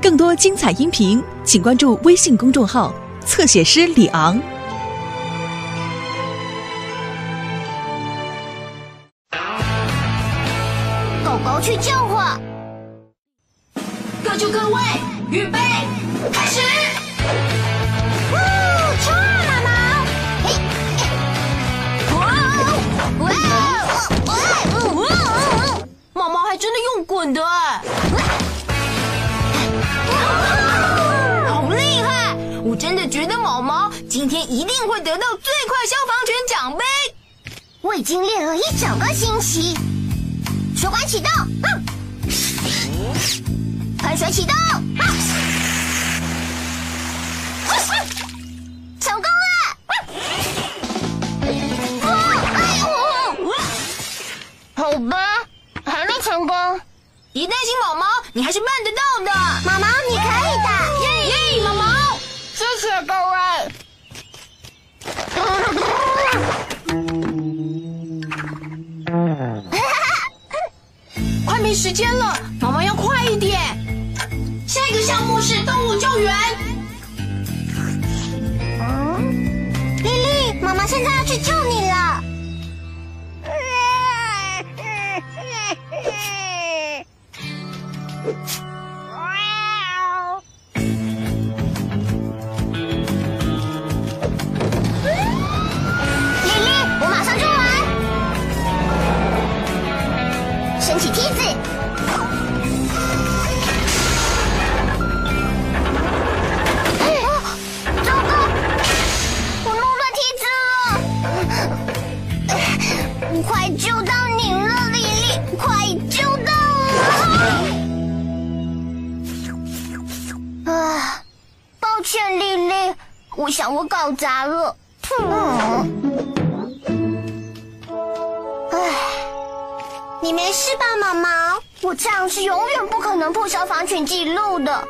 [0.00, 2.92] 更多精彩音频，请关注微信公众号
[3.24, 4.36] “侧写师李昂”。
[11.24, 12.20] 狗狗去救火，
[14.24, 14.80] 各就各位，
[15.30, 15.58] 预备，
[16.32, 16.60] 开始！
[18.32, 18.34] 呜，
[19.04, 19.70] 冲啊，毛毛！
[20.42, 20.46] 嘿，
[22.16, 22.18] 哇
[23.20, 23.30] 哇哇
[24.96, 25.06] 哇！
[26.12, 27.40] 毛毛还真的用滚的
[34.12, 36.84] 今天一定会得到最快消防犬奖杯。
[37.80, 39.74] 我已经练了一整个星期。
[40.76, 41.30] 水管启动，
[41.62, 41.82] 嗯，
[43.96, 45.08] 喷水启动，啊
[49.00, 49.48] 成功了！
[52.02, 52.06] 哇，
[52.52, 52.84] 哎呦，
[54.74, 55.16] 好吧，
[55.86, 56.80] 还没成功。
[57.32, 59.32] 别担心，毛毛，你还是办得到的。
[59.64, 60.41] 毛毛，你可以
[71.82, 72.32] 时间了，
[113.42, 116.52] 快救到你了，丽丽，快救到
[120.64, 120.70] 我！
[120.70, 121.22] 啊，
[121.80, 122.94] 抱歉，丽丽，
[123.36, 124.76] 我想我搞砸了。
[125.20, 125.92] 嗯，
[130.22, 131.28] 你没事吧，毛毛？
[131.80, 134.86] 我这样是永远不可能破消防犬记录的，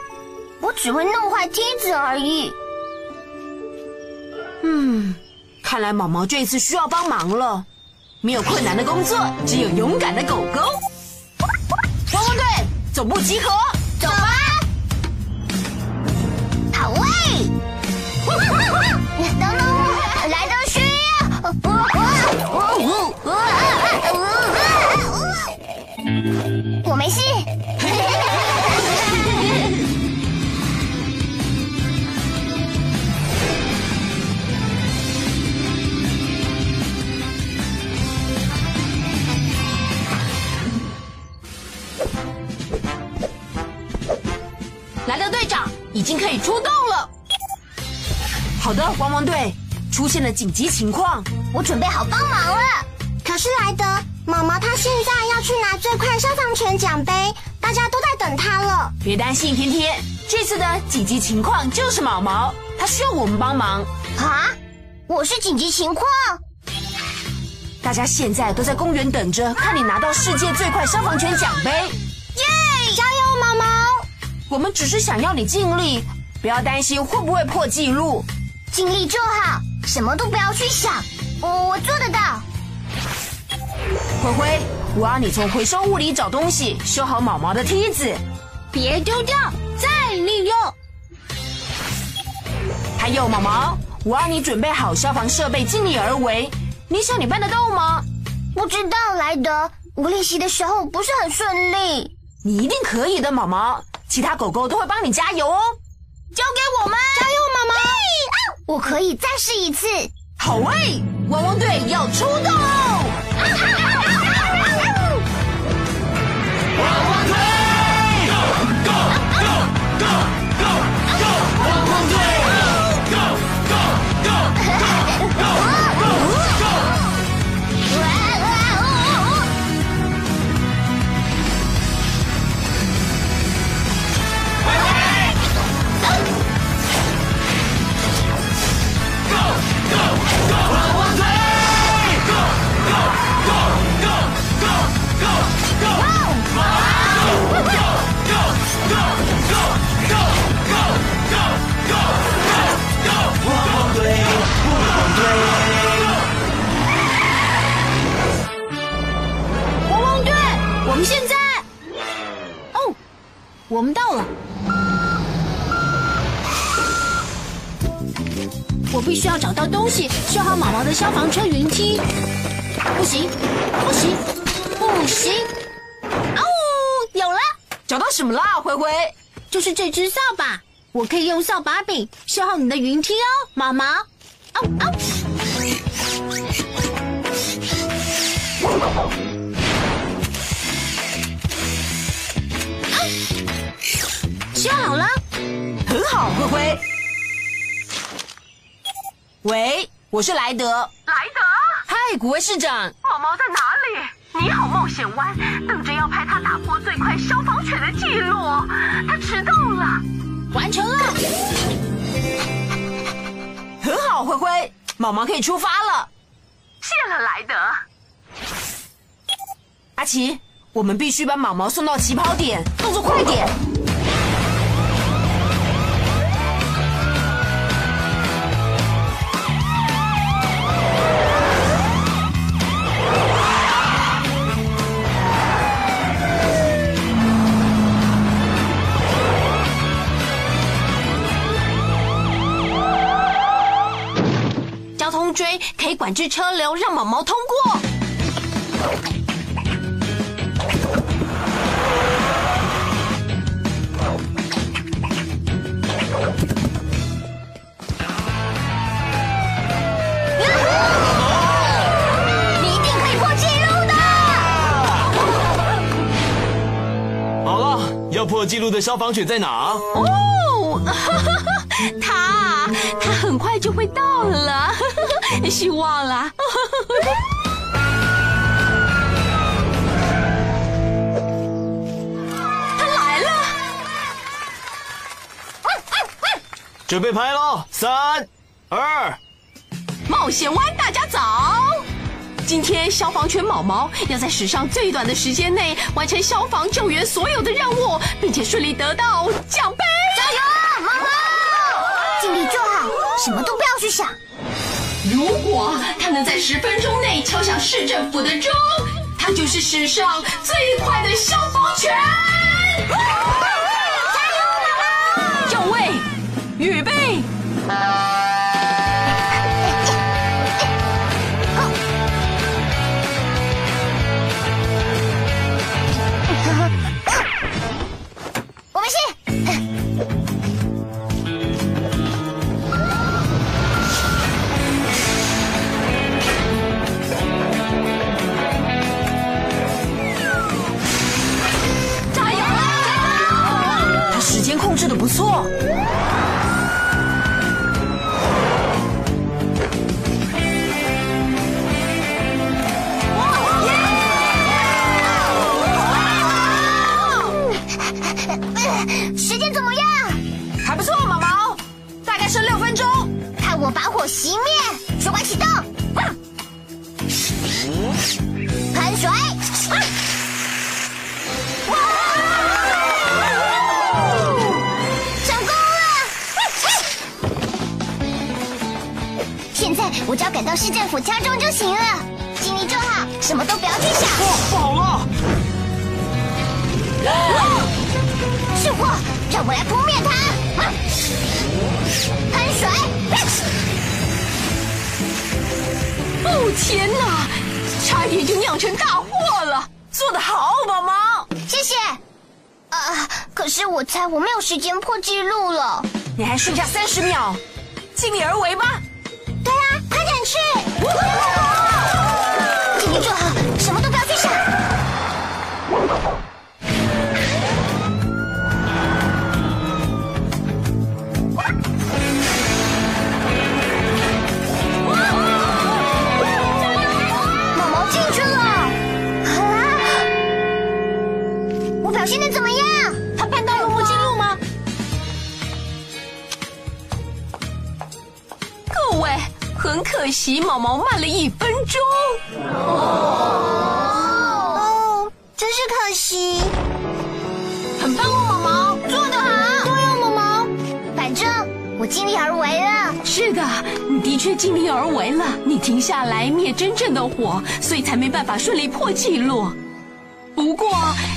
[0.60, 2.52] 我只会弄坏梯子而已。
[4.62, 5.14] 嗯，
[5.62, 7.64] 看来毛毛这次需要帮忙了。
[8.24, 10.60] 没有困难的工作，只有勇敢的狗狗。
[12.12, 12.44] 汪汪队，
[12.94, 13.50] 总部集合，
[46.02, 47.08] 已经可以出动了。
[48.60, 49.54] 好的，汪汪队，
[49.92, 51.22] 出现了紧急情况，
[51.54, 52.60] 我准备好帮忙了。
[53.24, 53.84] 可是莱德，
[54.26, 57.12] 毛毛他现在要去拿最快消防犬奖杯，
[57.60, 58.92] 大家都在等他了。
[59.04, 63.84] 别担心，天天，这次的紧急情况就是毛毛，他需要我们帮忙。
[64.18, 64.50] 啊，
[65.06, 66.04] 我是紧急情况。
[67.80, 71.70] 大家现在都在公园等着，看你拿到世界最快消防犬奖杯。
[71.70, 72.71] 耶！
[74.52, 76.04] 我们只是想要你尽力，
[76.42, 78.22] 不要担心会不会破纪录。
[78.70, 80.92] 尽力就好，什么都不要去想。
[81.40, 82.38] 我我做得到。
[84.22, 84.60] 灰灰，
[84.94, 88.14] 我要你从回收物里找东西，修好毛毛的梯子。
[88.70, 89.34] 别丢掉，
[89.78, 90.54] 再利用。
[92.98, 96.50] 还有毛毛，我要你准备好消防设备，尽力而为。
[96.88, 98.02] 你想你办得到吗？
[98.54, 102.18] 不知道，莱德，我练习的时候不是很顺利。
[102.44, 103.82] 你一定可以的，毛毛。
[104.12, 105.58] 其他狗狗都会帮你加油哦。
[106.36, 107.80] 交给我们，加油，妈妈！
[108.66, 109.86] 我可以再试一次。
[110.38, 112.52] 好喂，汪汪队要出动！
[112.52, 113.81] 汪
[160.92, 161.34] 我们现在，
[162.74, 162.94] 哦，
[163.68, 164.26] 我们到了。
[168.92, 171.98] 我必须要找到东西，修好毛毛的消防车云梯。
[172.98, 174.14] 不行，不行，
[174.78, 175.32] 不行！
[176.36, 176.44] 哦，
[177.14, 177.38] 有了，
[177.86, 178.92] 找到什么了，灰灰？
[179.50, 180.60] 就是这只扫把，
[180.92, 183.84] 我可以用扫把柄修好你的云梯哦，毛毛。
[183.86, 184.92] 哦哦，
[194.62, 195.04] 修好了。
[195.88, 196.78] 很好，灰灰。
[199.42, 200.88] 喂，我是莱德。
[201.04, 201.40] 莱德，
[201.84, 202.70] 嗨，古威市长。
[203.02, 204.44] 毛毛在哪里？
[204.44, 205.36] 你好，冒险湾，
[205.66, 208.36] 等着要派他打破最快消防犬的记录。
[209.08, 210.00] 他迟到了。
[210.54, 210.96] 完成了，
[213.82, 214.72] 很好，灰灰。
[214.96, 216.08] 毛毛可以出发了。
[216.80, 217.54] 谢了，莱德。
[219.96, 220.38] 阿奇，
[220.72, 223.48] 我们必须把毛毛送到起跑点，动作快点。
[246.02, 247.78] 管制车流，让毛毛通过。
[262.60, 263.94] 你一定可以破纪录的！
[267.44, 267.78] 好了，
[268.10, 269.76] 要破纪录的消防犬在哪？
[269.94, 271.62] 哦，哈哈哈，
[272.02, 272.68] 它
[273.00, 274.74] 它很快就会到了，
[275.50, 276.32] 希望啦。
[282.78, 283.30] 他来了，
[286.88, 287.62] 准备拍喽！
[287.70, 288.26] 三、
[288.68, 289.14] 二，
[290.08, 291.20] 冒险湾大家早！
[292.46, 299.84] 今天消防犬毛毛要在史上最短的时间内完成消防救援所有的任务，并且顺利得到奖杯。
[300.16, 300.38] 加油，
[300.82, 301.06] 毛毛！
[302.20, 302.88] 尽力就好，
[303.24, 304.08] 什么都不要去想。
[305.12, 308.50] 如果他能在十分钟内敲响市政府的钟，
[309.18, 311.94] 他就是史上最快的消防犬。
[315.50, 315.90] 就位，
[316.58, 317.22] 预备。
[344.72, 345.44] 控制的不错。
[359.14, 359.84] 时间怎么样？
[360.64, 361.54] 还不错，毛毛，
[362.02, 362.86] 大概剩六分钟。
[363.38, 364.91] 看我把火熄灭，
[380.62, 381.98] 市政府敲钟就行了，
[382.40, 384.08] 尽力就好，什么都不要去想。
[384.48, 385.08] 不好了！
[388.62, 388.86] 是火，
[389.32, 390.12] 让我来扑灭它！
[392.32, 392.68] 喷水！
[396.26, 397.26] 哦天哪，
[397.84, 399.68] 差一点就酿成大祸了！
[399.90, 400.92] 做得好，毛毛。
[401.48, 401.74] 谢谢。
[402.68, 405.84] 啊，可是我猜我没有时间破纪录了。
[406.16, 407.34] 你还剩下三十秒，
[407.96, 408.80] 尽力而为吧。
[410.82, 411.31] 对啊，快点去！
[439.72, 441.80] 很可惜，毛毛慢了一分钟。
[442.52, 443.90] 哦，
[445.34, 446.42] 真是可惜。
[447.80, 449.64] 很棒哦，毛毛，做得好。
[449.64, 450.46] 对哦，毛毛，
[450.94, 451.26] 反正
[451.78, 452.94] 我尽力而为了。
[453.02, 453.42] 是的，
[453.88, 459.50] 你的确尽力而为了，你停下来灭真正的火，所以才没办法顺利破纪录。
[460.34, 460.68] 不过，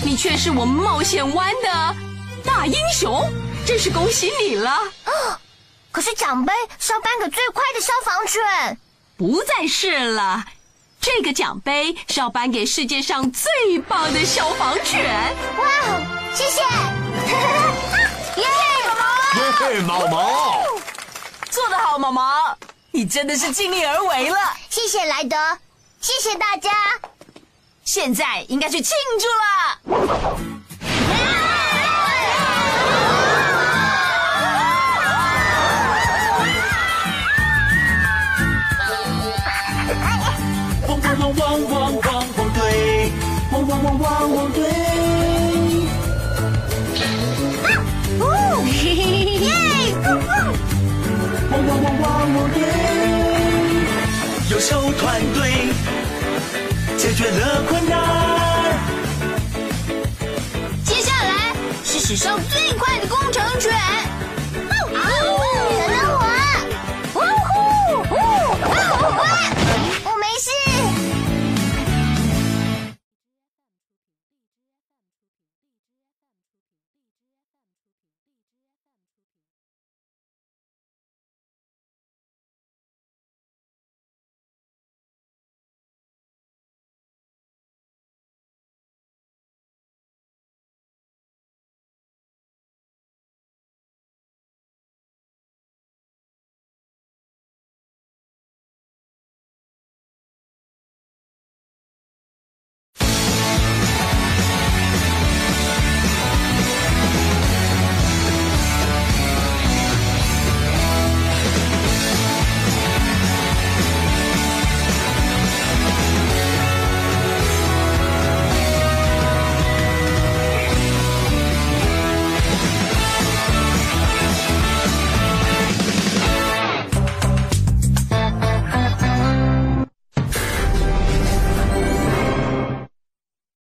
[0.02, 1.94] 你却是我们冒险湾的
[2.42, 3.22] 大英雄，
[3.66, 4.80] 真是恭喜你了！
[5.96, 8.78] 可是奖杯是要颁给最快的消防犬。
[9.16, 10.44] 不再是了，
[11.00, 15.34] 这个奖杯是要颁给世界上最棒的消防犬。
[15.58, 16.62] 哇哦，谢谢！
[18.42, 18.48] 耶，
[18.84, 19.70] 毛毛！
[19.72, 20.64] 耶，毛毛！
[21.50, 22.58] 做得好，毛毛，
[22.92, 24.38] 你真的是尽力而为了。
[24.70, 25.38] 谢谢莱德，
[26.02, 26.72] 谢谢大家。
[27.86, 30.55] 现在应该去庆祝了。
[52.36, 52.62] 汪汪汪汪队，
[54.52, 55.40] 优秀团队
[56.98, 57.98] 解决了困难。
[60.84, 63.72] 接下来是史上最快的工程犬。